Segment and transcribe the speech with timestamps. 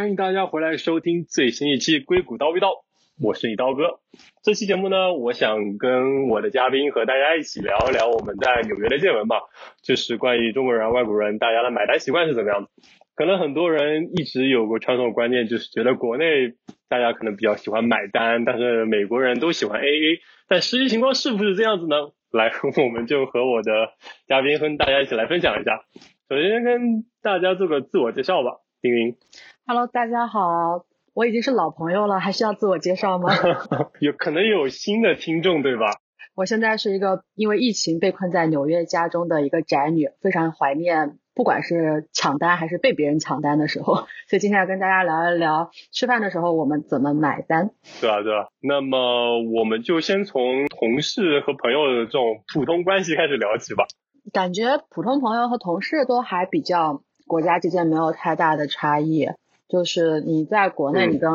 [0.00, 2.68] 欢迎大家回来收听最新一期《硅谷叨逼叨》，
[3.22, 4.00] 我是你刀哥。
[4.42, 9.42] 这期节目呢，我想跟我的嘉宾和大家一起聊一聊我们在纽约的见闻吧，
[9.82, 12.70] 就是关于中国人、外国人大家的买单习惯是怎么样的。
[13.14, 16.54] 可能很多人一直有个传统观念，就是觉得国内
[16.88, 20.20] 大家可能比较喜欢买单，但是美国人都喜欢 AA。
[20.48, 21.96] 但实际情况是不是这样子呢？
[22.32, 22.50] 来，
[22.82, 23.90] 我们就和我的
[24.26, 25.84] 嘉宾和大家一起来分享一下。
[26.30, 28.60] 首先跟大家做个自我介绍吧。
[28.82, 29.14] 丁丁
[29.70, 30.84] ，Hello，大家好，
[31.14, 33.28] 我已经是老朋友了，还需要自我介绍吗？
[34.00, 36.00] 有可能有新的听众，对吧？
[36.34, 43.94] 我现在是一个因为疫情被困在纽约家中的一个宅女，非常怀念，不管是抢单还是被别人抢单的时候，
[44.26, 47.70] 所以今天要跟大家聊一聊吃饭的时候我们怎么买单。
[48.00, 53.84] 对啊，对啊，那么我们就先从同事和朋友的这种普通关系开始聊起吧。
[54.32, 57.04] 感觉普通朋友和同事都还比较。
[57.26, 59.28] 国家之间没有太大的差异，
[59.70, 61.30] 就是你在国内，你跟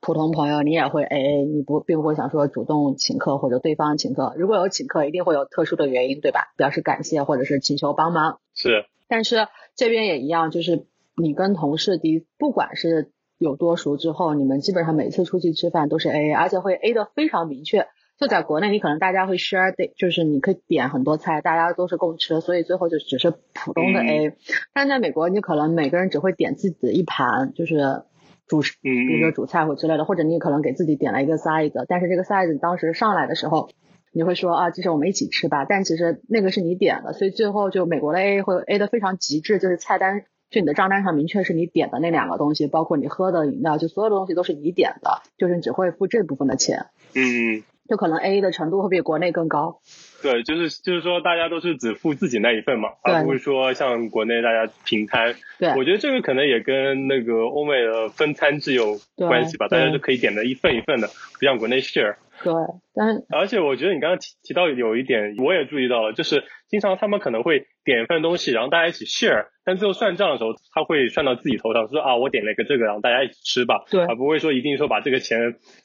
[0.00, 6.52] 普通朋友你也会 A A，你不并不会想说主动请客或者对方请客，如果有请客，一定会有特殊的原因，对吧？
[6.56, 8.38] 表示感谢或者是请求帮忙。
[8.54, 17.86] 是，但是这边也一样，就是你跟同事的，不管是有多熟之后，你们基本上每次出去吃饭都是 A A，而且会 A 的非常明确。
[18.18, 24.32] 就在国内，你可能大家会 share，就是你可以点很多菜，大家都是共吃，所以最后就只是普通的 A。
[24.74, 28.02] 但在美国，你可能每个人只会点自己的一盘，就是
[28.48, 33.70] 主食，比如说主菜或之类的，或者你可能给自己点了一个 size，但是这个 size 当时上来的时候，
[34.12, 46.86] 你会说啊，其实我们一起吃吧，但其实那个是你点的，所以最后就美国的 A 会 A 的非常极致，就是菜单就你的账单上明确是你点的那两个东西，包括你喝的饮料，就所有的东西都是你点的，就是你只会付这部分的钱。
[47.14, 47.62] 嗯。
[47.88, 49.80] 就可能 A A 的程度会比国内更高。
[50.22, 55.34] 对，就是就是说大家都是只付自己那一份嘛，而不是说像国内大家平摊。
[55.58, 62.16] 对，我觉得这个可能也跟那个欧美的分餐制有关系吧，大家就可以点的一份一份的，不像国内 share。
[62.42, 62.52] 对，
[62.94, 75.38] 但而且我觉得你刚刚提提到有一点，我也注意到了，就是经常他们可能会点一份东西，然后大家一起 share，但最后算账的时候，他会算到自己头上，说啊我点了一个这个，然后大家一起吃吧，对，而不会说一定说把这个钱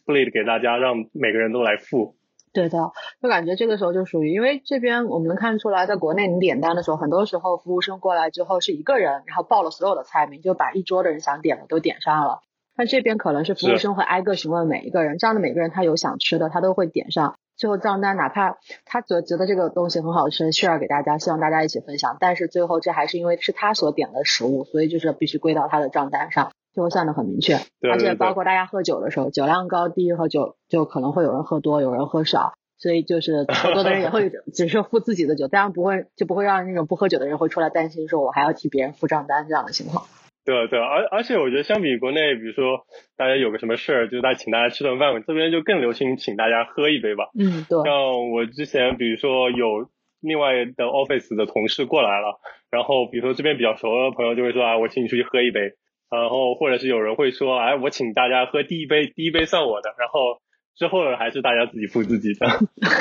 [0.05, 2.15] split 给大家，让每个人都来付。
[2.53, 12.41] 对的，就感觉这个时候就属于，因为这边我们能看出来，在国内你点单的时候，很多时候服务生过来之后是一个人，然后报了所有的菜名，就把一桌的人想点的都点上了。
[12.75, 17.35] 那这边可能是服务生会挨个询问每一个人，这样的每个人他有想吃的，他都会点上。
[17.55, 27.59] 最后账单哪怕他觉觉得这个东西很好吃，share 给大家，希望大家一起分享，但是最后这还是因为是他所点的食物，所以就是必须归到他的账单上，最后算的很明确。
[27.91, 32.53] 而且包括大家喝酒的时候，酒量高低和酒就可能会有人喝多，有人喝少。
[32.79, 40.05] 所以就是喝多的人也会 只是付自己的酒，当然不会就不会让那种不喝酒的人会出来担心说我还要替别人付账单这样的情况。
[40.45, 42.85] 对对，而而且我觉得相比国内，比如说
[43.17, 47.29] 大家有个什么事儿，就是大家请大家吃顿饭，这边就更流行请大家喝一杯吧。
[47.37, 47.83] 嗯，对。
[47.83, 49.89] 像我之前比如说有
[50.21, 52.39] 另外的 office 的同事过来了，
[52.69, 55.73] 然后比如说这边比较熟的朋友就会说啊，我请你出去喝一杯，
[56.09, 60.41] 然后或者是有人会说，哎，我请大家喝第一杯，第一杯算我的，然后。
[60.75, 62.47] 之后还是大家自己付自己的。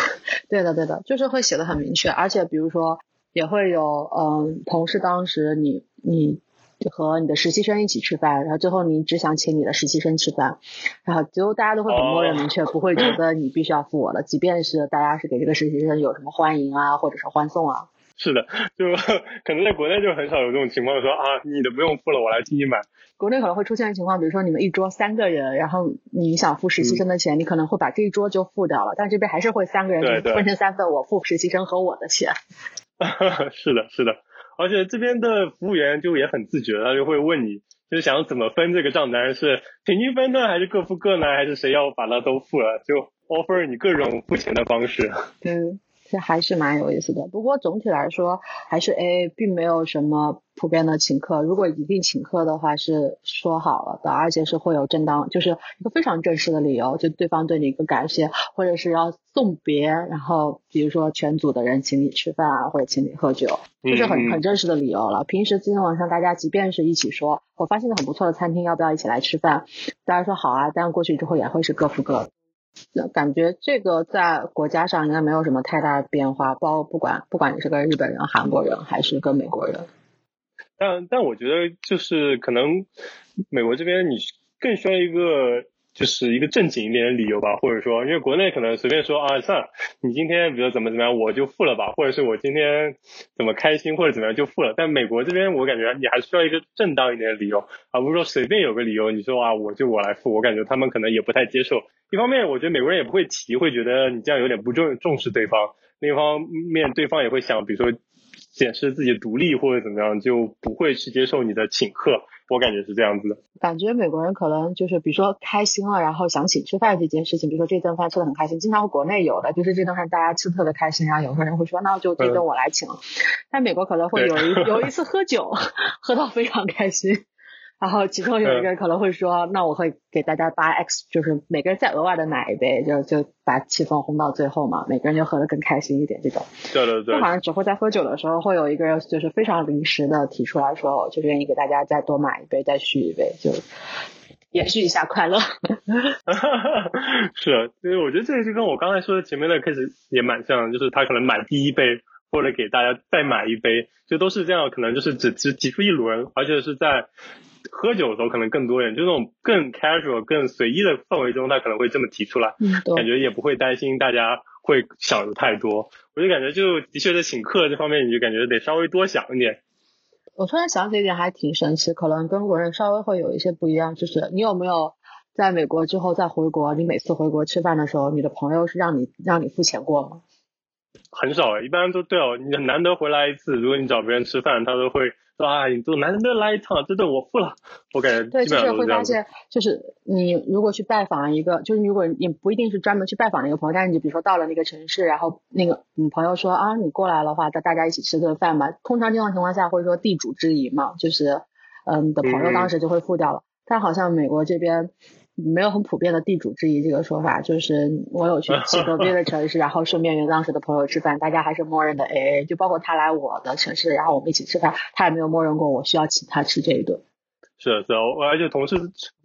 [0.50, 2.98] 对的，对的，就是会写的很明确，而且比如说
[3.32, 3.80] 也会有，
[4.14, 6.42] 嗯，同事当时你你
[6.90, 10.58] 和你的实习生一起吃饭，然后最后你只想请你的实习生吃饭，
[11.04, 17.88] 然后最后大家都会很默认明确，不会觉得你必须要付我了，即便是大家是给这个实习生有什么欢迎啊，或者是欢送啊。
[18.18, 18.42] 是的，
[18.76, 18.84] 就
[19.42, 22.78] 可能在国内就很少有这种情况，说啊，你的不用付了，我来替你买。
[23.16, 32.32] 国内可能会出现情况，比如说你们一桌三个人，然后你想付实习生的钱，你可能会把这一桌就付掉了，但这边还是会三个人分成三份，我付实习生和我的钱。
[33.50, 34.12] 是的，是的，
[34.58, 37.58] 而且这边的服务员就也很自觉，他就会问你，
[37.90, 45.10] 就是想怎么分这个账单，是平均分呢，还是各付各呢，还是谁要把它都付了，就 offer 你各种付钱的方式。
[45.40, 45.54] 对。
[46.12, 51.40] 这还是蛮有意思的，不过总体来说还是 A A，并没有什么普遍的请客。
[51.40, 65.24] 如果一定请客的话，是说好了的，而且是会有正当，就是一个非常正式的理由，就对方对你一个感谢，或者是要送别，然后比如说全组的人请你吃饭啊，或者请你喝酒，就是很很正式的理由了。
[65.24, 69.64] 平时今天晚上大家即便是一起说，我发现个很不错的餐厅，要不要一起来吃饭？
[70.04, 72.30] 大家说好啊，但过去之后也会是各付各的。
[72.92, 79.86] 那感觉这个在国家上应该没有什么太大的变化，包不管不管你是个日本人、韩国人还是个美国人。
[80.78, 82.86] 但但我觉得就是可能
[83.50, 84.16] 美国这边你
[84.58, 89.68] 更需要一个就是一个正经一点的理由吧，或者说，因为国内可能随便说啊，算了，
[90.00, 92.96] 你今天比如怎么怎么样，我就付了吧，或者是我今天
[93.36, 94.72] 怎么开心或者怎么样就付了。
[94.76, 101.82] 但美国这边我感觉你还需要一个正当一点的理由，而不是说随便有个理由，你说啊我就我来付，我感觉他们可能也不太接受。
[102.10, 106.40] 一方面，我觉得美国人也不会提，会觉得你这样有点不重重视对方；另一方
[106.72, 107.98] 面，对方也会想，比如说
[108.50, 112.22] 显示自己独立或者怎么样，就不会去接受你的请客。
[112.52, 122.96] 我感觉是这样子的，感觉美国人可能就是比如说开心了，然后想请吃饭这件事情，比如说这顿饭吃的很开心，经常国内有的就是这顿饭大家吃特别开心啊，有个人会说那就这顿我来请了，
[123.50, 125.50] 但美国可能会有一有一次喝酒
[126.02, 127.24] 喝到非常开心。
[127.82, 136.46] 然后其中有一个人可能会说，那我会给大家八 x，就是每个人再额外的买一杯，就就把气氛烘到最后嘛，每个人就喝得更开心一点这种。
[136.72, 137.16] 对对对。
[137.16, 143.50] 就好像只会在喝酒的时候，会有一个人就是非常临时的提出来说，就愿意给大家再多买一杯，再续一杯，就
[144.52, 145.40] 延续一下快乐。
[147.34, 151.82] 是，所以我觉得这个就跟我刚才说的前面的开始也蛮像，就是他可能买第一杯，
[152.30, 157.06] 或者给大家再买一杯，就都是这样，可能就是只只提出一轮，而且是在。
[157.70, 165.90] 喝酒的时候可能更多一点，就那种更 casual、更随意的氛围中，他可能会这么提出来，嗯感觉也不会担心大家会想的太多。
[166.14, 169.60] 我就感觉就的确在请客这方面，你就感觉得稍微多想一点。
[170.34, 174.94] 我突然想起一点，还挺神奇，可能跟国人稍微会有一些不一样，就是你有没有
[175.34, 180.22] 在美国之后再回国，你每次回国吃饭的时候，你的朋友是让你让你付钱过吗？
[181.12, 185.46] 很少，一般都对哦，你难得回来一次，如果你找别人吃饭，他都会说。
[185.46, 187.54] 啊，你都难得来一趟，这顿我付了，
[187.94, 198.72] 我感觉对，就是会发现，就是你如果去拜访一个，就是如果你不一定是专门去拜访那个朋友，但是你比如说到了那个城市，然后那个你朋友说啊，你过来的话，大大家一起吃顿饭吧。
[198.84, 201.42] 通常这种情况下会说地主之谊嘛，就是
[201.86, 203.42] 嗯，你的朋友当时就会付掉了。
[203.66, 204.90] 但好像美国这边。
[205.34, 217.00] 没有很普遍的地主之谊这个说法，就是我有去 去隔壁的城市，然后顺便约当时的朋友吃饭，大家还是默认的 AA，就包括他来我的城市，然后我们一起吃饭，他也没有默认过我需要请他吃这一顿。
[217.58, 218.76] 是是，而且同事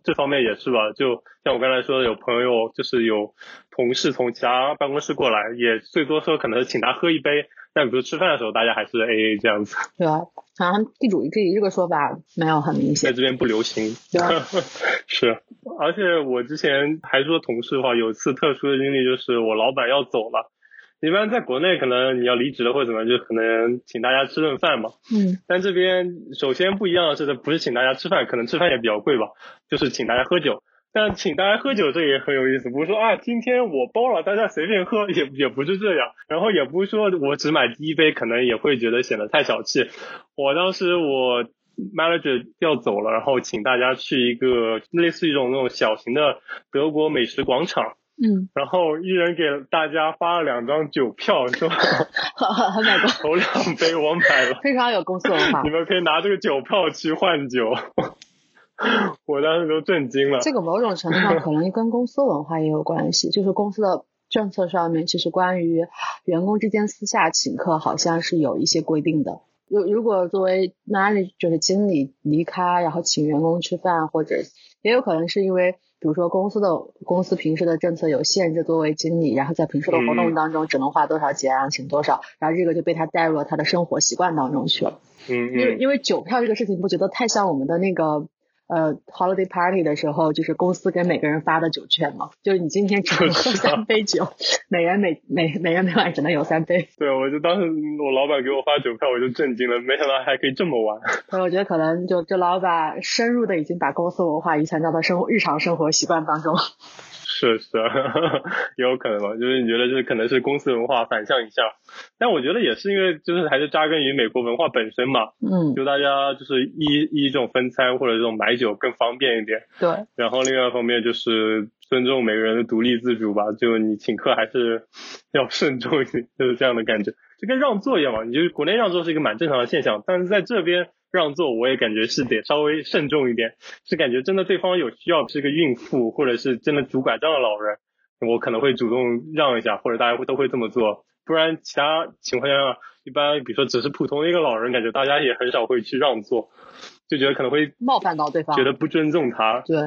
[0.04, 3.34] 这方面也是吧，就像我刚才说的，有朋友就是有
[3.72, 7.50] 同事从其他办公室过来，也最多说可能请他喝一杯。
[7.78, 9.78] 但比如吃饭的时候，大家还是 A A 这样子。
[10.00, 10.26] 对啊，
[10.58, 13.94] 好像地主这这个说法没有很明显，在这边不流行。
[15.06, 15.38] 是，
[15.80, 20.50] 而且我之前还说同事的话，有一次特殊的经历就是我老板要走了。
[21.00, 24.90] 一般在国内可能你要离职了或者怎么，就可能请大家吃顿饭嘛。
[25.14, 25.38] 嗯。
[25.48, 29.28] 但这边首先不一样的是，不是请大家吃饭，可能吃饭也比较贵吧，
[29.70, 30.64] 就是请大家喝酒。
[30.98, 32.72] 但请大家喝酒，这也很有意思。
[32.72, 36.08] 不是说啊，今天我包了，大家随便喝， 也也不是这样。
[36.28, 39.86] 然后也不是说我只买第一杯，可能也会觉得显得太小气。
[40.36, 41.44] 我当时我
[41.96, 46.40] manager 要走了，然后请大家去一个类似一种那种小型的
[46.72, 47.94] 德国美食广场。
[48.20, 48.50] 嗯。
[48.56, 51.76] 然后一人给大家发了两张酒票，是 吧？
[51.76, 53.08] 很美国。
[53.22, 53.46] 头两
[53.76, 54.60] 杯我买了。
[54.64, 55.62] 非常有公司文化。
[55.62, 57.76] 你们可以拿这个酒票去换酒。
[59.26, 60.40] 我当时都震惊了。
[60.40, 65.86] 这个某种程度上可能跟公司文化也有关系，就是公司的政策上面，其实关于
[66.26, 69.42] 员工之间私下请客，好像是有一些规定的。
[69.68, 74.36] 如如果作为哪里就是经理离开，然后请员工吃饭，或者
[74.84, 76.70] 也有可能是因为，比如说公司的
[77.04, 85.00] 公司平时的政策有限制，作为经理，然后在平时的活动当中只能花多少钱，然后请多少，然后这个就被他带入了他的生活习惯当中去了。
[85.28, 85.60] 嗯嗯。
[85.60, 88.28] 因为因为酒票这个事情，不觉得太像我们的那个。
[88.68, 94.28] 呃，holiday party 的时候，就是公司给每个人发的酒券嘛，就是你今天只能喝三杯酒，
[94.70, 96.90] 每人每每每人每晚只能有三杯。
[96.98, 101.00] 对，我就当时我老板给我发酒票，我就震惊了，没想到还可以这么玩。
[101.42, 106.54] 我觉得可能就这老板深入的已经把公司文化遗传到他生活日常生活习惯当中。
[107.40, 107.78] 是是，
[108.78, 111.62] 也 有可能吧，就是你觉得就是可能是公司文化反向一下，
[112.18, 124.84] 但我觉得也是因为就是还是扎根于美国文化本身嘛，嗯，就大家就是一一这种分餐或者这种买酒更方便一点，对，然后另外一方面就是尊重每个人的独立自主吧，就你请客还是
[125.32, 130.90] 要 慎重一点，就是这样的感觉，就跟让座一样嘛，你就是国内让座是一个蛮正常的现象，但是在这边。
[131.10, 133.54] 让座我也感觉是得稍微慎重一点，
[133.86, 137.78] 是感觉真的对方有需要是个孕妇或者是真的拄拐杖的老人，
[138.20, 146.50] 我可能会主动让一下，或者大家会都会这么做，不然其他情况下一般比如说只是普通的一个老人，感觉大家也很少会去让座，
[147.08, 149.78] 就觉得可能会冒犯到对方，觉得不尊重他，对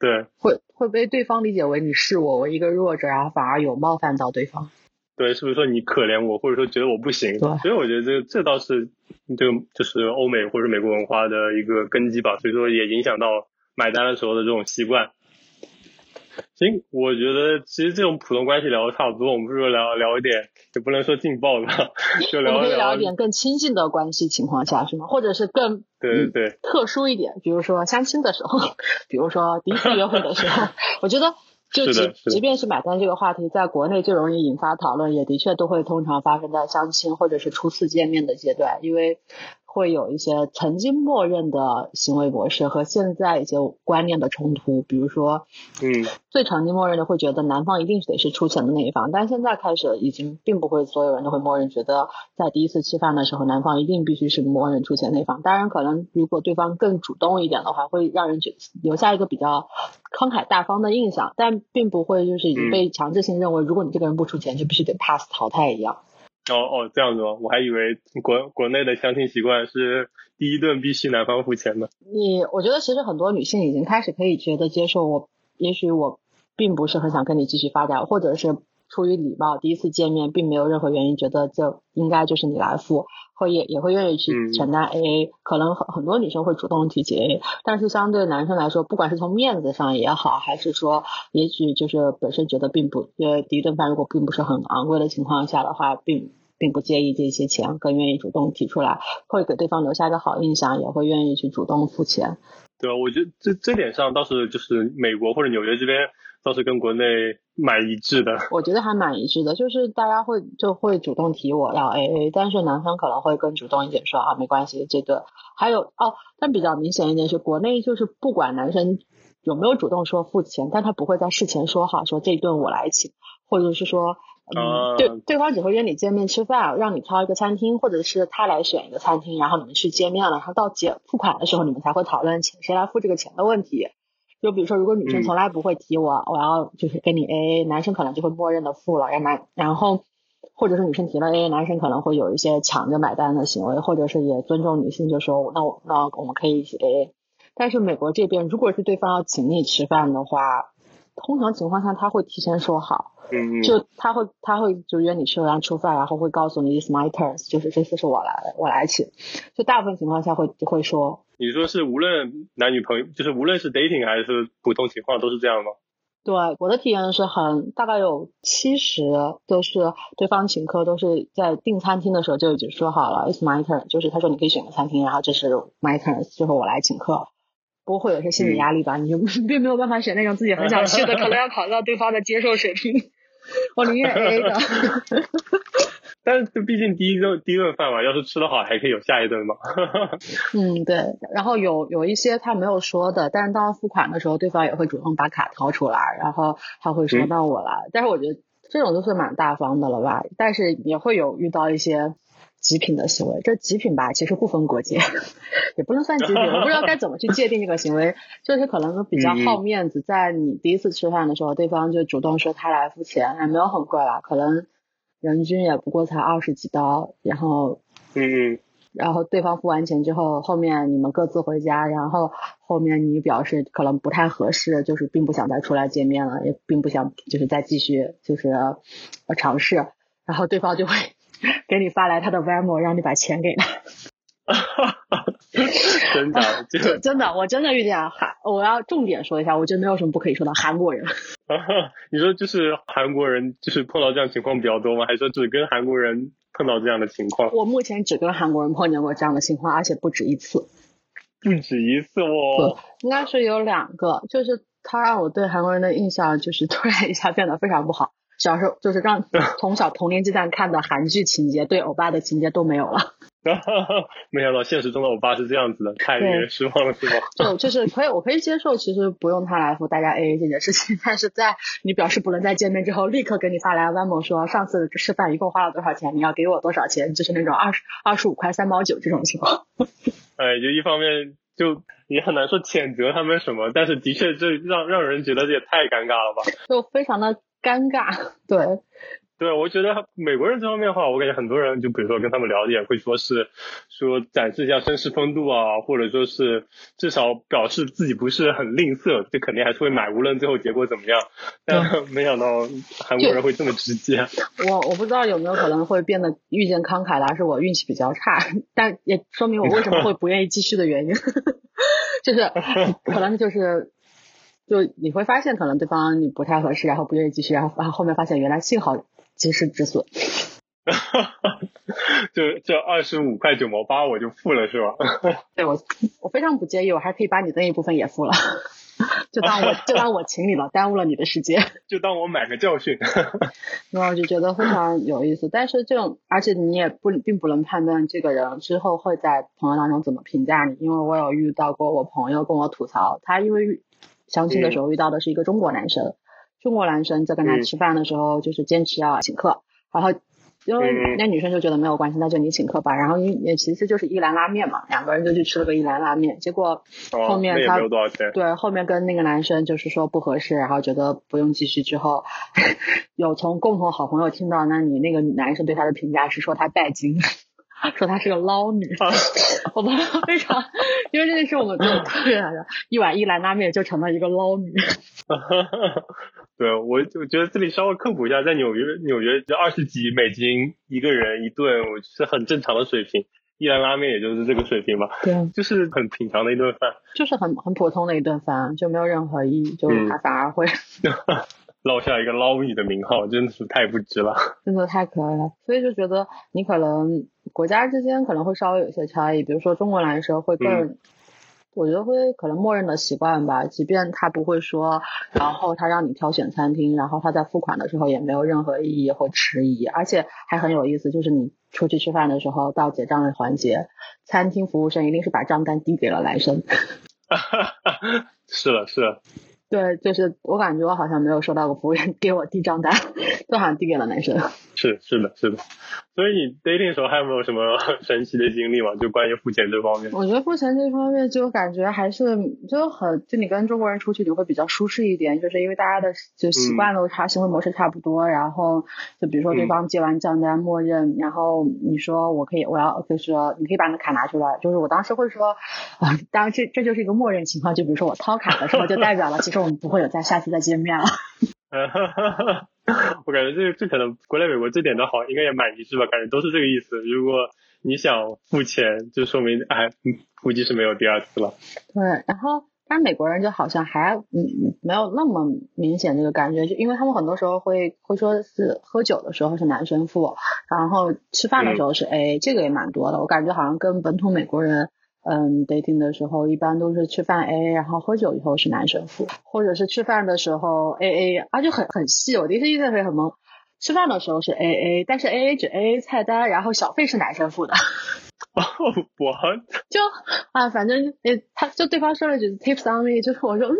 [0.00, 4.68] 对，会会被对方理解为你视我为一个弱者，然后反而有冒犯到对方。
[5.16, 7.38] 对，是不是说你可怜我，或者说觉得我不行？
[7.38, 8.88] 对，所以我觉得这这倒是
[9.38, 13.26] 就就是欧美或者美国文化的一个根基吧，所以说也影响到
[13.74, 15.10] 买单的时候的这种习惯。
[16.54, 21.66] 行，我觉得其实这种普通关系聊的差不多，我们不如聊聊一点，也不能说劲爆的，
[22.30, 25.06] 就聊聊一点更亲近的关系情况下是吗？
[25.06, 28.58] 或者是更对对对特殊一点，比如说相亲的时候，
[29.08, 30.68] 比如说第一次约会的时候，
[31.00, 31.34] 我觉得。
[31.72, 39.18] 就即即便是买单这个话题，在国内最容易引发讨论，也的确都会通常发生在相亲或者是初次见面的阶段，因为。
[39.76, 45.46] 会有一些曾经默认的行为模式和现在一些观念的冲突，比如说，
[45.82, 55.42] 嗯，最曾经默认的会觉得男方一定是得是出钱的那一方，但现在开始已经并不会所有人都会默认觉得在第一次吃饭的时候男方一定必须是默认出钱那方。
[55.42, 59.68] 当然，可能如果对方更主动一点的话，会让人觉留下一个比较
[60.18, 65.98] 慷慨大方的印象，但并不会就是已经被强制性认为，如果你这个人不出钱就必须得 pass 淘汰一样。
[66.48, 67.34] 哦哦，这样子吗？
[67.40, 71.88] 我还以为国国内的相亲习惯是第一顿必须男方付钱呢。
[72.00, 76.20] 你我觉得其实很多女性已经开始可以觉得接受我，也许我
[76.56, 78.56] 并不是很想跟你继续发展，或者是
[78.88, 85.30] 出于礼貌，第一次见面并没有任何原因觉得这应该就是你来付，会也也会愿意去承担 AA。
[85.42, 96.32] 可能很很多女生会主动提起 AA，但是相对男生来说，不管是从面子上也好，还是说也许就是本身觉得并不，因为第一顿饭如果并不是很昂贵的情况下的话，并。
[96.58, 102.38] 并不介意这些钱，更愿意主动提出来，会给对方留下一个好印象，也会愿意去主动付钱。
[102.80, 105.98] 对啊，我觉得这这点上倒是就是美国或者纽约这边
[106.42, 107.04] 倒是跟国内
[107.56, 108.32] 蛮一致的。
[108.52, 115.22] 我觉得还蛮一致的，就是大家会就会主动提我要 AA，但是男生可能会更主动一点说啊没关系这顿。
[115.56, 118.98] 还有哦，但比较明显一点是国内就是不管男生
[119.42, 123.12] 有没有主动说付钱，但他不会在事前说好说这一顿我来请，
[123.48, 124.16] 或者是说。
[124.48, 133.88] 嗯，对，对方只会约你见面吃饭，让你挑一个餐厅，或者是他来选一个餐厅，然后你们去见面了，然后到结付款的时候，你们才会讨论钱谁来付这个钱的问题。
[134.46, 140.04] 就比如说，如果女生从来不会提我，我要就是跟你 AA，男生可能就会默认的付了，然男，然后
[140.54, 147.10] 或者是女生提了 AA，男生可能会有一些抢着买单的行为，或者是也尊重女性，就说那我那我们可以一起 AA。
[147.56, 150.66] 但是美国这边，如果是对方要请你吃饭的话，
[151.24, 153.12] 通常情况下他会提前说好。
[153.32, 159.06] 嗯，就他会他会就约你吃完吃饭，然后会告诉你 it's my turn，就是这次是我来我来请。
[159.56, 161.24] 就大部分情况下会会说。
[161.36, 165.72] 你说是无论男女朋友，就是无论是 dating 还是普通情况都是这样吗？
[166.22, 169.02] 对，我的体验是很大概有七十
[169.46, 175.48] 都是对方请客，都是在订餐厅的时候就已经说好了 it's my turn，就是他说你可以选个餐厅，然后这是
[175.80, 177.26] my turn，就是我来请客。
[177.86, 178.96] 不会有些心理压力吧？
[178.98, 179.16] 你就
[179.48, 182.92] 并没有办法选那种自己很想去的， 可能要考虑到对方的接受水平。
[183.76, 184.52] 我宁愿 A 的。
[186.24, 189.54] 但是毕竟第一顿第一顿饭嘛，要是吃得好，还可以有下一顿嘛。
[190.52, 190.96] 嗯，对。
[191.32, 197.88] 然后有有一些他没有说的，但是当付款的时候，对方也会主动把卡掏出来，然后他会说到我来。
[197.92, 200.24] 但是我觉得这种就是蛮大方的了吧？
[200.36, 202.14] 但是也会有遇到一些。
[202.66, 204.98] 极品的行为，这极品吧，其实不分国界，
[205.78, 214.66] 也不能算极品，我不知道该怎么去界定这个行为，就是可能比较好面子，在你第一次吃饭的时候，对方就主动说他来付钱，也没有很贵啦，可能
[215.20, 217.82] 人均也不过才二十几刀，然后，
[218.14, 218.58] 嗯，
[218.92, 228.50] 然后对方付完钱之后，后面你们各自回家，然后后面你表示可能不太合适，就是并不想再出来见面了，也并不想就是再继续就是
[229.36, 229.86] 尝试，
[230.24, 230.94] 然后对方就会。
[231.68, 233.66] 给你发来他的 Venmo，让你把钱给他。
[236.14, 236.40] 真的，
[236.70, 241.04] 就 真的，我真的遇见韩，我要重点说一下，我觉得没有什么不可以说的韩国人。
[242.12, 245.06] 你说就是韩国人，就是碰到这样情况比较多吗？
[245.06, 247.50] 还是说只跟韩国人碰到这样的情况？
[247.54, 250.68] 我目前只跟韩国人碰见过这样的情况，而且不止一次。
[251.40, 252.78] 不止一次哦。
[253.02, 258.12] 应该是有两个，就是他让我对韩国人的印象就是突然一下变得非常不好。
[258.38, 259.24] 小时候就是让
[259.58, 263.14] 从小童年阶段看的韩剧情节，对欧巴的情节都没有了。
[264.30, 267.22] 没想到现实中的欧巴是这样子的，太令人失望了，是吗？
[267.38, 279.66] 就就是可以，我可以接受，其实不用他来付大家 AA 这件事情， 但是在你表示不能再见面之后，立刻给你发来 Venmo 说上次吃饭一共花了多少钱，你要给我多少钱，就是那种二十二十五块三毛九这种情况。
[279.78, 286.42] 哎，就一方面就也很难说谴责他们什么，但是的确这让让人觉得这也太尴尬了吧？
[286.68, 287.38] 就非常的。
[287.66, 288.78] 尴尬， 对，
[289.38, 293.48] 对，我觉得美国人这方面的话，我感觉很多人就比如说跟他们聊也会说是
[293.90, 301.18] 说展示一下绅士风度啊，或者说是至少表示自己不是很吝啬，就肯定还是会买，无论最后结果怎么样。
[301.64, 302.68] 但没想到
[303.04, 304.24] 韩国人会这么直接。
[304.70, 308.38] 我我不知道有没有可能会变得遇见慷慨的，还是我运气比较差，
[308.74, 311.12] 但也说明我为什么会不愿意继续的原因，
[312.24, 312.48] 就是
[313.04, 313.90] 可能就是。
[314.66, 319.04] 就你会发现可能对方你不太合适，然后不愿意继续，然后然后后面发现原来幸好
[319.34, 320.04] 及时止损。
[322.32, 324.94] 就这二十五块九毛八我就付了是吧？
[325.54, 325.78] 对我
[326.20, 328.32] 我非常不介意，我还可以把你那一部分也付了，
[329.32, 332.98] 就当我就当我请你了，耽误了你的时间，就当我买个教训。
[333.90, 343.80] 那我就觉得非常有意思，但是这种而且你也不并不能判断这个人之后会在朋友当中怎么评价你，因为我有遇到过我朋友跟我吐槽，他因为
[344.28, 346.14] 相亲的时候遇到的是一个中国男生，
[346.60, 350.18] 中国男生在跟他吃饭的时候就是坚持要请客，然后。
[350.64, 352.96] 因为那女生就觉得没有关系，那就你请客吧。
[352.96, 356.40] 然后也其实就是一兰拉面嘛，两个人就去吃了个一兰拉面。
[356.40, 357.78] 结果后面他
[358.34, 361.84] 对后面跟那个男生就是说不合适，然后觉得不用继续。
[361.84, 362.24] 之后
[363.14, 367.16] 有从共同好朋友听到，那你那个男生对他的评价是说他拜金，
[367.96, 368.86] 说她是个捞女。
[369.74, 370.62] 我们非常，
[371.12, 374.72] 因为这件事我们就 特别的，一碗一兰拉面就成了一个捞女。
[376.58, 383.26] 对，我我觉得这里稍微科普一下，在纽约，纽约就二十几美金一个人一顿，我是很正常的水平。
[383.58, 390.66] 一兰拉面也就是这个水平吧，对，就是很平常的一顿饭，就是很很普通的一顿饭，就没有任何意义，就他反而会
[391.86, 395.52] 落下一个捞米的名号，真的是太不值了，真的太可爱了。
[395.64, 400.96] 所以就觉得你可能国家之间可能会稍微有些差异，比如说中国来说会更。
[401.76, 405.02] 我觉得会可能默认的习惯吧，即便他不会说，
[405.32, 413.88] 然后他让你挑选餐厅，然后他在付款的时候也没有任何异议或迟疑，而且还很有意思，就是你出去吃饭的时候到结账的环节，
[414.24, 416.62] 餐厅服务生一定是把账单递给了男生。
[418.48, 419.20] 是了，是了。
[419.68, 422.92] 对，就是我感觉我好像没有收到过服务员 给我递账单，
[423.48, 424.38] 都好像递给了男生。
[424.74, 425.58] 是是的，是的。
[426.16, 427.60] 所以你 dating 时候还有没有什么
[428.00, 428.96] 神奇的经历吗？
[428.98, 430.10] 就关于付钱这方面？
[430.16, 432.24] 我觉得付钱这方面就感觉还是
[432.70, 438.26] 就很就你跟中国人出去你会比较舒适一点，就是因为大家的就习惯都差，行为模式差不多。
[438.26, 438.86] 然后
[439.20, 445.50] 就比如说对方结完账单默认，然后你说我可以我要就是说你可以把你的卡拿出来，就是我当时会说
[446.00, 451.04] 啊， 当然这这就是一个默认情况，就比如说我掏卡的时候就代表了其实我们不会有再下次再见面了。
[453.26, 456.06] 我感觉这这可能国内美国这点都好，应该也蛮一致吧？
[456.06, 457.02] 感觉都是这个意思。
[457.02, 457.50] 如果
[457.82, 459.90] 你想付钱，就说明哎，
[460.42, 461.54] 估计是没有第二次了。
[461.92, 470.36] 对，然后但是美国人就好像还嗯没有那么明显这个感觉，就因为他们很多时候会会说是喝酒的时候是男生付，
[470.70, 473.18] 然后吃饭的时候是 A，这个也蛮多的。
[473.18, 474.88] 我感觉好像跟本土美国人。
[475.28, 483.32] 嗯，dating 的时候一般都是吃饭 AA，然后喝酒以后是男生付，或者是吃饭的时候 AA，啊就很很细，我第一次印象会很懵。
[483.80, 487.74] 吃饭的时候是 AA，但是 AA 只 AA 菜单，然后小费是男生付的。
[488.54, 488.62] 哦，
[489.18, 489.32] 我
[489.88, 490.00] 就
[490.52, 493.76] 啊，反正诶，他就对方说了句 tips on me，就是我说嗯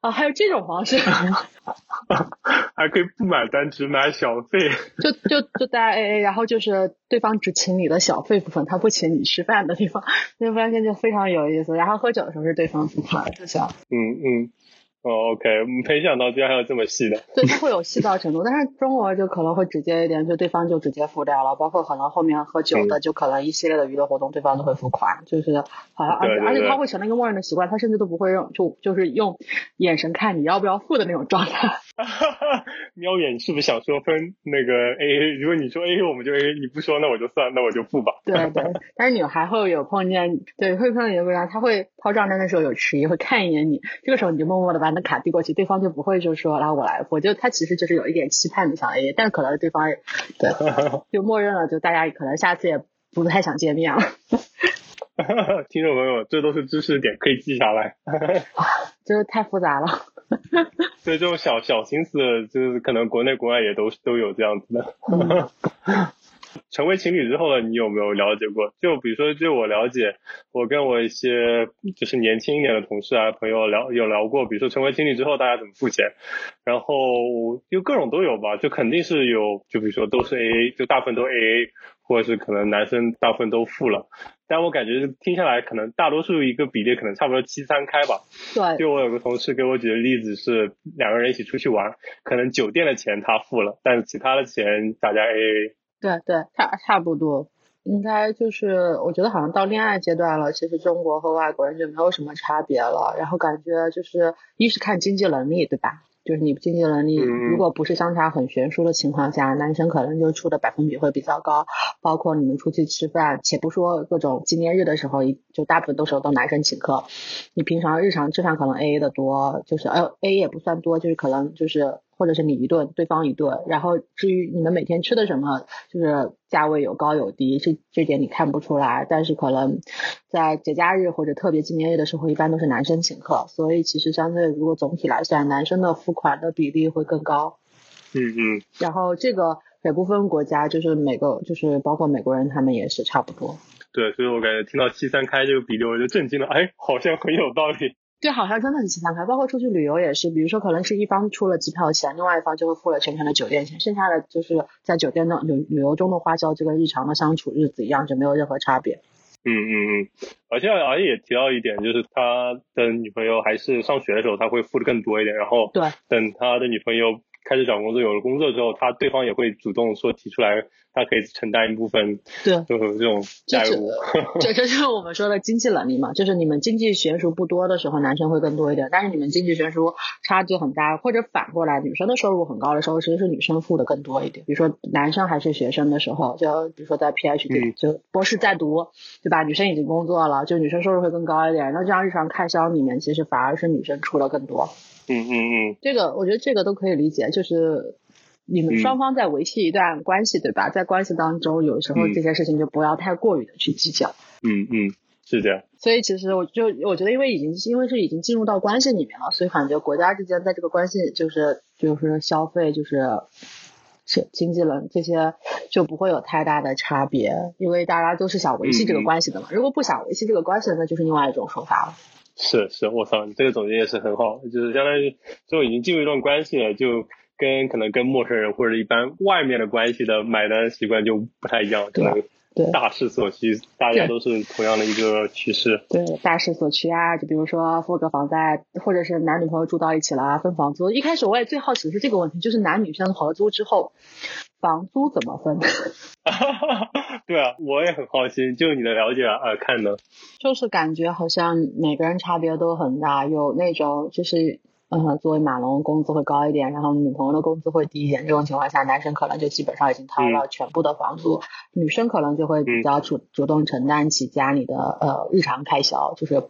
[0.00, 0.98] 啊，还有这种方式，
[2.74, 4.58] 还可以不买单只买小费，
[5.02, 10.02] 就就就大家 AA，然后就是对方只请你的小费部分，他不请你吃饭的地方，
[10.38, 11.74] 就发现就非常有意思。
[11.74, 14.52] 然后喝酒的时候是对方付款，就行嗯嗯。
[15.02, 15.48] 哦，OK，
[15.88, 17.22] 没想到居然还有这么细的。
[17.34, 29.38] 对，它会有细到程度，但是中国就可能会直接一点，就对方就直接付掉了，包括可能后面喝酒的，就可能一系列的娱乐活动，对方都会付款，就是好像，而且而且他会成了一个默认的习惯，他甚至都不会用，就就是用
[29.78, 31.78] 眼神看你要不要付的那种状态。
[32.94, 35.38] 瞄眼，你是不是想说分那个 AA？
[35.40, 38.12] 如果你说 AA，我们就 AA；你不说，那我就算，那我就付吧。
[38.24, 38.64] 对对，
[38.96, 49.88] 但是你还会有碰见，对，会碰见有个人，他会抛账单的时候有迟疑，会看一眼你，这个时候你就默默的把你的卡递过去，对方就不会就说来我来，付就他其实就是有一点期盼你想 AA，但是可能对方
[50.38, 50.50] 对
[51.12, 52.80] 就默认了，就大家可能下次也
[53.14, 54.00] 不太想见面了。
[55.68, 57.96] 听众朋友，这都是知识点，可以记下来。
[59.04, 59.86] 真是太复杂了。
[60.98, 64.94] 所以这种小小心思，就是可能国内国外也都都有这样子的。
[66.68, 68.74] 成为情侣之后呢，你有没有了解过？
[68.80, 70.16] 就比如说，就我了解，
[70.52, 76.12] 我跟我一些就是年轻一点的同事啊朋友聊有聊过，比如说成为情侣之后大家怎么付钱，
[76.64, 76.94] 然后
[77.70, 81.70] 就各种都有吧，就肯定是有，就比如说都是 A A，就大部分都 A A，
[82.10, 84.08] 或者是可能男生大部分都付了。
[84.48, 88.18] 但我感觉听下来，可能大多数一个比例可能差不多七三开吧。
[88.52, 88.78] 对。
[88.78, 91.94] 就我有个同事给我举的例子是，两个人一起出去玩，
[92.24, 95.74] 可能酒店的钱他付了，但是其他的钱大家 AA。
[96.00, 97.46] 对对，差差不多，
[97.84, 103.14] 应该就是我觉得好像到恋爱阶段了，其实中国和外国人就没有什么差别了。
[103.16, 106.02] 然后感觉就是一是看经济能力，对吧？
[106.30, 111.66] 就是你经济能力如果不是相差很悬殊的情况下，男生可能就出的百分比会比较高。
[112.00, 117.02] 包括你们出去吃饭，且不说各种纪念日的时候，就大部分都是都男生请客。
[117.52, 121.98] 你平常日常吃饭可能 A A 的多，就是呃 A 也不算多，就是可能就是。
[122.20, 129.06] 或者是你一顿，对方一顿，然后至于你们每天吃的什么，就是价位有高有低，这这点你看不出来。
[129.08, 129.80] 但是可能
[130.28, 137.56] 在节假日或者特别纪念日的时候，一般都是男生请客，所以其实相对如果总体来算，男生的付款的比例会更高。
[138.14, 138.62] 嗯嗯。
[138.78, 143.56] 然后这个北部分国家就是每个就是包括美国人他们也是差不多。
[143.94, 147.96] 对，所以我感觉听到七三开这个比例，我就震惊了，哎，好像很有道理。
[148.20, 159.00] 对，好像真的是七三开，包括出去旅游也是，比如说可能是一方出了机票钱，另外一方就会付了全程的酒店钱，剩下的就是在酒店的旅旅游中的花销，就跟日常的相处日子一样，就没有任何差别。
[159.42, 160.08] 嗯嗯嗯，
[160.50, 170.66] 而且而且也提到一点，就是他的女朋友还是上学的时候，他会付的更多一点，然后对，等他的女朋友开始找工作，有了工作之后，他对方也会主动说提出来。
[170.92, 173.90] 他可以承担一部分，对，就 是这种债务。
[174.40, 179.94] 这这就是我们说的经济能力嘛，就是你们经济悬殊不多的时候，男生会更多一点，但是你们经济悬殊
[180.26, 184.44] 差距很大，或者反过来，女生的收入很高的时候，其实是女生付的更多一点。
[184.46, 188.88] 比如说男生还是学生的时候，就比如说在 PhD 就博士在读，
[189.22, 189.42] 对吧？
[189.44, 191.72] 女生已经工作了，就女生收入会更高一点。
[191.72, 194.68] 那这样日常开销里面，其实反而是女生出的更多。
[195.08, 197.96] 嗯嗯嗯，这个我觉得这个都可以理解，就是。
[198.50, 200.70] 你们双方在维系一段关系，对吧？
[200.70, 204.14] 在关系当中，有时候这些事情就不要太过于的去计较。
[204.42, 205.62] 嗯嗯，是这样。
[205.78, 213.20] 所以其实我就我觉得，因为已经因为是已经进入到关系里面了，所以感觉国家之间在这个关系就是就是消费就是
[214.04, 215.34] 是经济了这些
[215.70, 219.48] 就不会有太大的差别，因为大家都是想维系这个关系的嘛。
[219.52, 221.94] 如果不想维系这个关系，那就是另外一种说法了。
[222.36, 227.06] 是是，我操，你这个总结也是很好，就是相当于就已经进入一段关系了，就。
[227.40, 232.24] 跟可能跟陌生人或者一般外面的关系的买单习惯就不太一样，对，
[232.54, 235.80] 对，大势所趋，大家都是同样的一个趋势。
[235.88, 240.90] 对，大势所趋啊，就比如说付个房贷，或者是男女朋友住到一起了分房租。
[240.90, 243.92] 一开始我也最好奇的是这个问题，就是男女生合租之后，
[244.60, 245.58] 房租怎么分？
[247.26, 249.96] 对啊，我也很好奇，就你的了解啊看呢？
[250.40, 254.60] 就是感觉好像每个人差别都很大，有那种就是。
[254.92, 258.26] 嗯，作为马龙，工资会高一点，然后女朋友的工资会低一点。
[258.26, 261.40] 这种情况下，男生可能就基本上已经掏了全部的房租，
[261.72, 266.42] 女生可能就会比较主主动承担起家里的呃日常开销，就是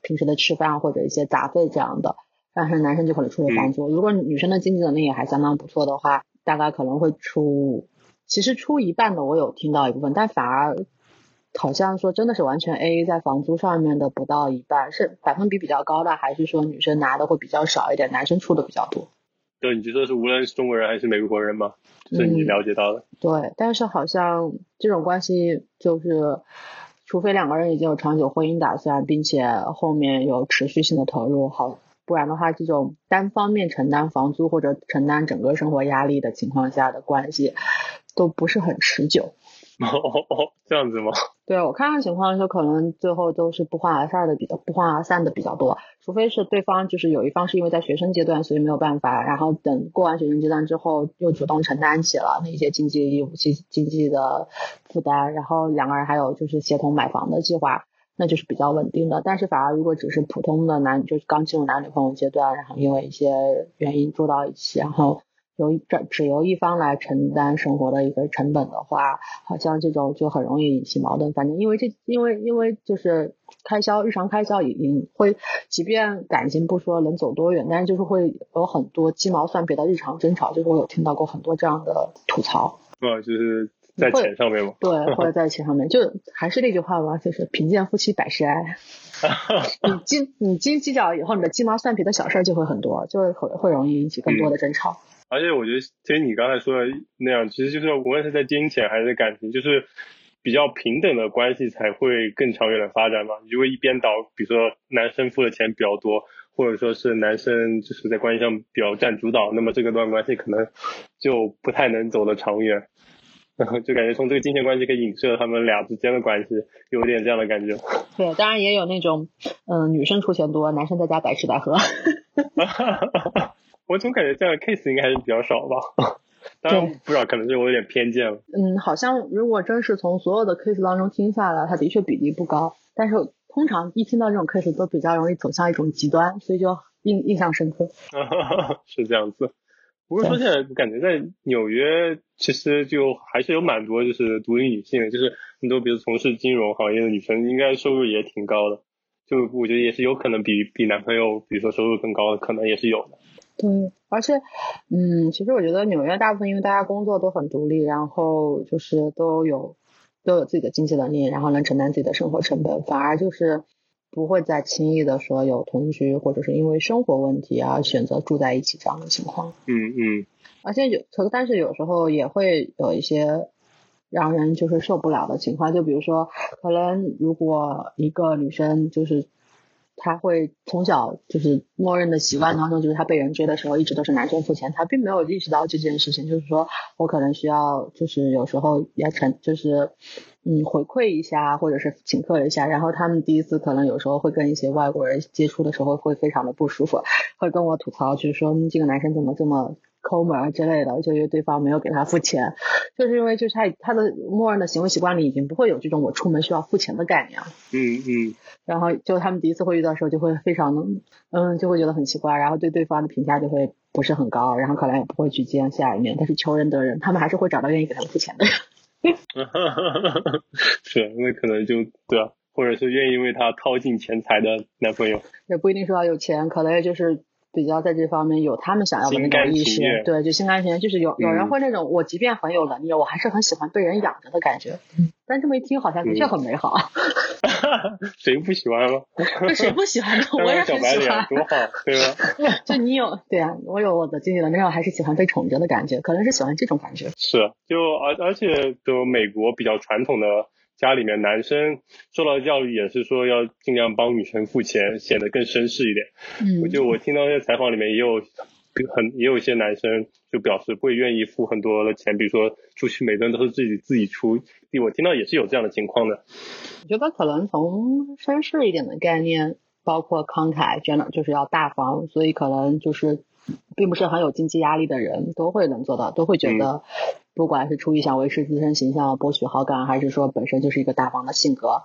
[0.00, 2.14] 平时的吃饭或者一些杂费这样的。
[2.54, 3.88] 但是男生就可能出了房租。
[3.88, 7.88] 如果女生的经济能力也还相当不错的话，大概可能会出，
[8.26, 10.86] 其实出一半的我有听到一部分，但反而。
[11.58, 19.08] 好像说真的是完全 A A 在房租上面的不到一半，是百分比比较高的，还是说女生拿的会比较少一点，男生出的比较多？
[19.60, 21.74] 对，你觉得是无论是中国人还是美国人吗？
[22.12, 23.02] 是你了解到的？
[23.20, 26.38] 对，但是好像这种关系就是，
[27.04, 29.44] 除非两个人已经有长久婚姻打算，并且
[29.74, 37.54] 后面有持续性的投入，好，不然的话，这种单方面承担房租或者承担整个生活压力的情况下的关系，
[38.14, 39.34] 都不是很持久。
[39.86, 41.12] 哦哦，这样子吗？
[41.46, 54.48] 对我看看情况是，可能最后都是不欢而散的比较不欢而散的比较多，除非是对方就是有一方是因为在学生阶段，所以没有办法，然后等过完学生阶段之后，又主动承担起了那些经济义务、经经济的
[54.90, 57.84] 负担，然后两个人还有就是协同买房的计划，
[58.16, 59.22] 那就是比较稳定的。
[59.24, 63.30] 但是反而如果只是普通的男，就是刚进入男女朋友阶段，然后因为一些
[63.78, 65.22] 原因住到一起，然后。
[65.58, 71.32] 由这只由一方来承担生活的一个成本的话，好像这种就很容易引起矛盾。
[71.32, 75.36] 反正因为这，因为因为就是开销，日常开销已经会，
[75.68, 80.52] 即便感情不说能走多远，但是就是会有很多鸡毛蒜皮的日常争吵。
[80.52, 82.78] 就是我有听到过很多这样的吐槽。
[83.00, 84.74] 啊，就是在钱上面吗？
[84.78, 88.76] 对，或者在钱上面，就还是那句话吧，就是贫贱夫妻百事哀。
[89.82, 94.98] 你斤你斤计较以后，你的鸡毛蒜皮的小事就会很多，就会会会容易引起更多的争吵。
[95.28, 99.86] 而且我觉得，其实你刚才说的那样，其实就是无论是在金钱还是感情，就是
[100.42, 103.34] 比较平等的关系才会更长远的发展嘛。
[103.50, 106.24] 如果一边倒，比如说男生付的钱比较多，
[106.56, 110.66] 或者说是男生就是在关系上比较占主导，那么这个段关系可能
[111.20, 112.86] 就不太能走得长远。
[113.58, 116.54] 然 后就感觉从这个金钱关系可以影射他们俩之间的关系，
[116.90, 117.76] 有点这样的感觉。
[118.16, 119.28] 对，当然也有那种，
[119.66, 121.76] 嗯，女生出钱多，男生在家白吃白喝。
[123.88, 125.76] 我总感觉这样的 case 应该还是比较少吧，
[126.60, 128.42] 当然不知道，可能是我有点偏见了。
[128.52, 133.16] 嗯，好像如果真是从所有的 case 当中听下来，它的确比例不高，但是
[133.48, 136.78] 通常一听到这种 case 都比较容易走向一种极端，所以就。
[137.02, 137.88] 印印象深刻。
[138.84, 139.52] 是这样子。
[140.08, 148.82] 不过说起来，感觉在纽约其实就还是有蛮多就是独立女性，就是很多比如从事金融行业的女生，应该收入也挺高的。
[149.26, 153.16] 就我觉得也是有可能比比男朋友，比如说收入更高的，可能也是有的。
[153.58, 154.40] 对，而且，
[154.88, 159.76] 嗯，其实我觉得纽约大部分因为大家工作都很独立，然后就是都有
[160.24, 163.64] 都有自己的经济能力，然后能承担自己的生活成本，反而就是
[164.10, 169.52] 不会再轻易的说有同居或者是因为生活问题而选择住在一起这样的情况。
[169.66, 170.26] 嗯嗯。
[170.62, 173.48] 而且有，但是有时候也会有一些。
[174.10, 176.30] 让人就是受不了的情况，就比如说，
[176.62, 179.26] 可能如果一个女生就是，
[179.98, 189.90] 她会从小就是默认的习惯当中，就是她被人追的时候，一直都是男生付钱，她并没有意识到这件事情，就是说我可能需要就是有时候也成就是
[190.44, 197.02] 嗯回馈一下，或者是请客一下，然后他们第一次可能有时候会跟一些外国人接触的时候会非常的不舒服，
[197.38, 199.76] 会跟我吐槽，就是说这个男生怎么这么。
[200.00, 202.54] 抠门之类的，就因为对方没有给他付钱，
[202.98, 207.46] 就是因为就是他他的默认的行为习惯里已经不会有这种我出门需要付钱的概念了。
[207.72, 208.34] 嗯嗯。
[208.66, 210.82] 然后就他们第一次会遇到的时候，就会非常的
[211.30, 216.16] 嗯，就会觉得很奇怪，然后对对方的评价就会不是很高，然后可能也不会去见下一面。
[216.18, 218.52] 但是求人得人，他们还是会找到愿意给他们付钱的人。
[220.82, 221.76] 是，那可能就
[222.08, 225.22] 对啊，或者是愿意为他掏尽钱财的男朋友。
[225.46, 227.22] 也不一定说要有钱，可能也就是。
[227.58, 234.78] 比较在这方面有他们想要的那种意识，对，就心甘情愿，就是有有人会那种，我即便很有能力，我还是很喜欢被人养着的感觉。
[235.26, 236.76] 但这么一听，好像的确很美好。
[238.16, 239.02] 谁不喜欢吗？
[239.48, 240.24] 就谁不喜欢呢？
[240.32, 241.46] 我也很喜欢，多好，
[241.84, 242.60] 对吧？
[242.64, 247.10] 就你有，对啊，我有我的经济能力，我还是喜欢被宠着的感觉，可能是喜欢这种感觉。
[247.16, 250.26] 是，就而而且就美国比较传统的。
[250.78, 251.80] 家里面男生
[252.14, 256.06] 受到教育也是说要尽量帮女生付钱，显得更绅士一点。
[256.40, 258.22] 嗯，我就我听到一些采访里面也有
[258.94, 264.38] 很也有一些男生就表示会愿意付很多的钱，比如说出去每顿都是自己自己出。
[264.80, 266.22] 我听到也是有这样的情况的。
[266.84, 273.24] 我觉得可能从绅士一点的概念，包括慷慨，真的就是要大方，所以可能就是
[273.74, 276.84] 并不是很有经济压力的人都会能做到，都会觉得。
[277.38, 281.82] 不管是出于想维持自身形象、博取好感，还是说本身就是一个大方的性格，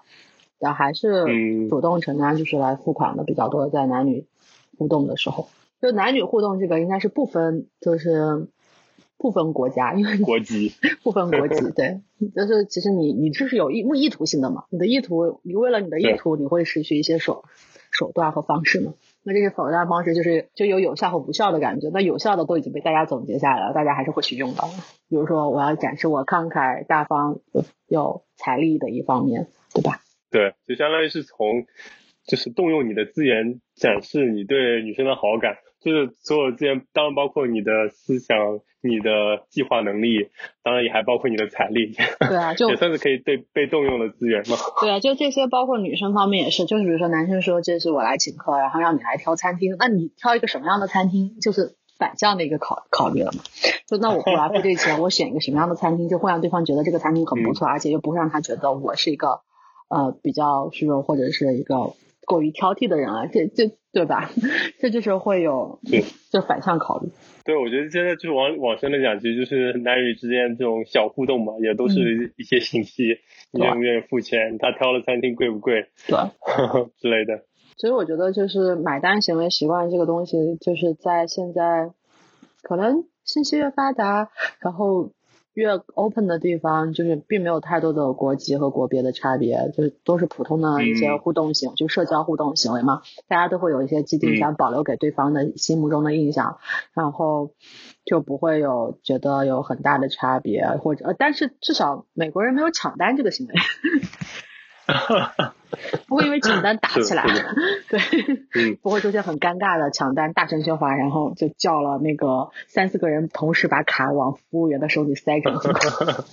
[0.58, 1.26] 但还是
[1.70, 3.70] 主动承担，就是来付款的比较多。
[3.70, 4.26] 在男女
[4.80, 5.48] 互动的时候，
[5.80, 8.48] 就男女互动这个应该是不分，就是
[9.20, 12.02] 不分国家，因为国籍 不分国籍，对，
[12.36, 14.64] 就是其实你你这是有意意图性的嘛？
[14.72, 17.44] 你的意图，你为了你的意图，你会失去一些手
[17.92, 18.96] 手段和方式嘛？
[19.24, 21.90] 那这些手段方式就是就有有效和无效的感觉。
[21.94, 24.64] 那有效的都已经被大家总结下来了，大家还是会去用的。
[25.10, 27.40] 比如说，我要展示我慷慨大方、
[27.88, 30.02] 有财力的一方面，对吧？
[30.30, 31.66] 对，就相当于是从
[32.26, 35.58] 就是动用你的资源展示你对女生的好感。
[35.84, 38.38] 就是所有资源，当然包括你的思想、
[38.82, 40.30] 你的计划能力，
[40.64, 41.94] 当然也还包括你的财力。
[42.20, 44.56] 对啊， 就也算是可以被被动用的资源嘛。
[44.82, 46.66] 对啊，就这些，包括女生方面也是。
[46.66, 53.44] 就是比如说，男生说这是我来请客，然后让你来挑餐厅，那你挑一个什么样的餐厅，就是反向的一个考考虑了嘛？
[53.88, 59.42] 就那我后来付这钱，我选一个什么样的餐厅，就会让对方觉得这个餐厅很不错，而且又不会让他觉得我是一个
[59.90, 61.94] 呃比较虚荣或者是一个。
[62.26, 64.30] 过于挑剔的人啊，这这对吧？
[64.82, 65.80] 这就是会有，
[66.32, 67.10] 就反向考虑。
[67.46, 73.20] 对，我觉得现在就是往往深的讲，其实就是男女之间这种小互动嘛，也都是一些信息，
[73.52, 76.18] 你愿不愿意付钱，他挑的餐厅贵不贵，对
[77.00, 77.44] 之类的。
[77.78, 81.92] 所以我觉得就是买单行为习惯这个东西，就是在现在
[82.64, 84.30] 可能信息越发达，
[84.60, 85.12] 然后。
[85.54, 93.02] 越 open 的地方，就是并没有太多的国籍和国别的差别，就是都是普通的一些互动性，就社交互动行为嘛。
[93.28, 96.58] 大家都会有一些既定想保留给对方的心目中的印象，
[96.94, 97.52] 然后
[98.06, 103.54] 就不会有觉得有很大的差别，或者，但是至少美国人没有抢单这个行为。
[106.08, 107.24] 不会因为抢单打起来，
[107.90, 116.26] 对，不会出现很尴尬的抢单大声喧哗，然后就叫了那个三四个人同时把卡往服务员的手里塞这种情况。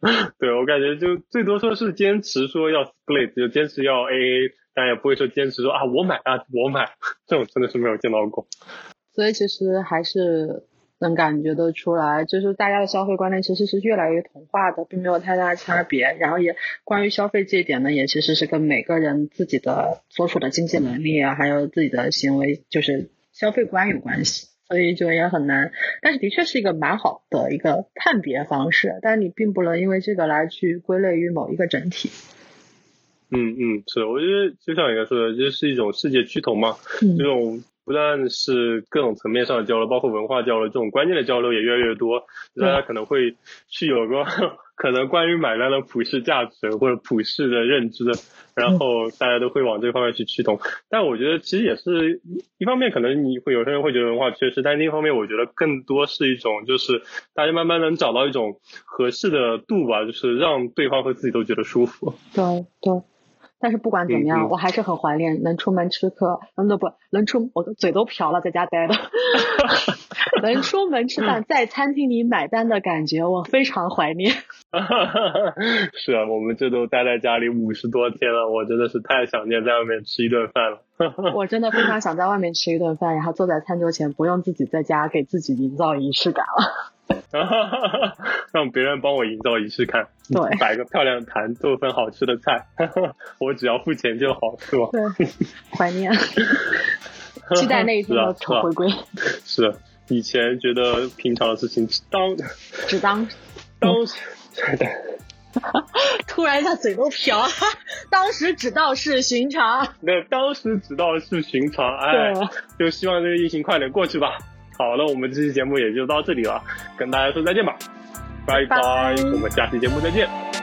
[0.38, 6.90] 对我感觉就最多说是坚持说要 split，就坚持要 AA，但也不会说坚持说啊我买啊我买，
[7.26, 8.46] 这种真的是没有见到过。
[9.14, 10.64] 所以其实还是。
[10.98, 16.16] 能感觉得出来，就是大家的消费观念其实是越来越同化的，并没有太大差别。
[16.18, 24.48] 然后也关于消费这一点呢，也其实是跟每个人自己的所处的经济能力啊，还有自己的行为，就是消费观有关系。
[24.68, 25.70] 所以就也很难，
[26.02, 28.98] 但是的确是一个蛮好的一个判别方式。
[29.00, 32.10] 但你并不能因为这个来去归类于某一个整体。
[33.30, 37.62] 嗯嗯，是，我觉得就像你刚说的，就是一种世界趋同嘛，这种。
[37.86, 42.24] 不但是各种层面上的交流，包括文化交流这种观念的交流也越来越多，
[42.60, 43.36] 大家可能会
[43.68, 44.24] 去有个
[44.74, 48.04] 可能关于买单的普世价值或者普世的认知，
[48.56, 50.58] 然后大家都会往这方面去驱动。
[50.90, 52.20] 但我觉得其实也是
[52.58, 57.02] 一方面，可能你会有些人会觉得文化缺失，但另一方面，我觉得更多是一种就是
[57.34, 62.14] 大家慢慢能找到一种合适的度吧，就是让对方和自己都觉得舒服。
[62.34, 63.00] 对对。
[63.58, 68.94] 但是不管怎么样，我还是很怀念能出门吃客，嗯，不能出，我的嘴都瓢了，在家待的，
[70.42, 74.32] 能出门吃饭，在餐厅里买单的感觉，我非常怀念。
[75.94, 81.32] 是啊，我们这都待在家里五十多天了，我真的是太想念在外面吃一顿饭了。
[81.34, 86.95] 我真的非常想在外面吃一顿饭，然后坐在餐桌前，不用自己在家给自己营造仪式感了。
[88.52, 92.66] 让别人帮我营造仪式感，对， 摆个漂亮的盘，做份好吃的菜，
[93.38, 94.88] 我只要付钱就好，是吧？
[94.92, 95.28] 对，
[95.70, 96.12] 怀念，
[97.54, 98.88] 期待那一天的回归。
[99.44, 99.74] 是，
[100.08, 102.36] 以前觉得平常的事情，当
[102.88, 103.28] 只当
[103.78, 103.92] 当，
[106.26, 107.46] 突然一下嘴都瓢，
[108.10, 109.88] 当时只道是寻常。
[110.00, 112.32] 那当时只道是寻常，哎，
[112.78, 114.38] 就希望这个疫情快点过去吧。
[114.78, 116.62] 好了，我们这期节目也就到这里了，
[116.96, 117.74] 跟大家说再见吧，
[118.46, 120.55] 拜拜，我们下期节目再见。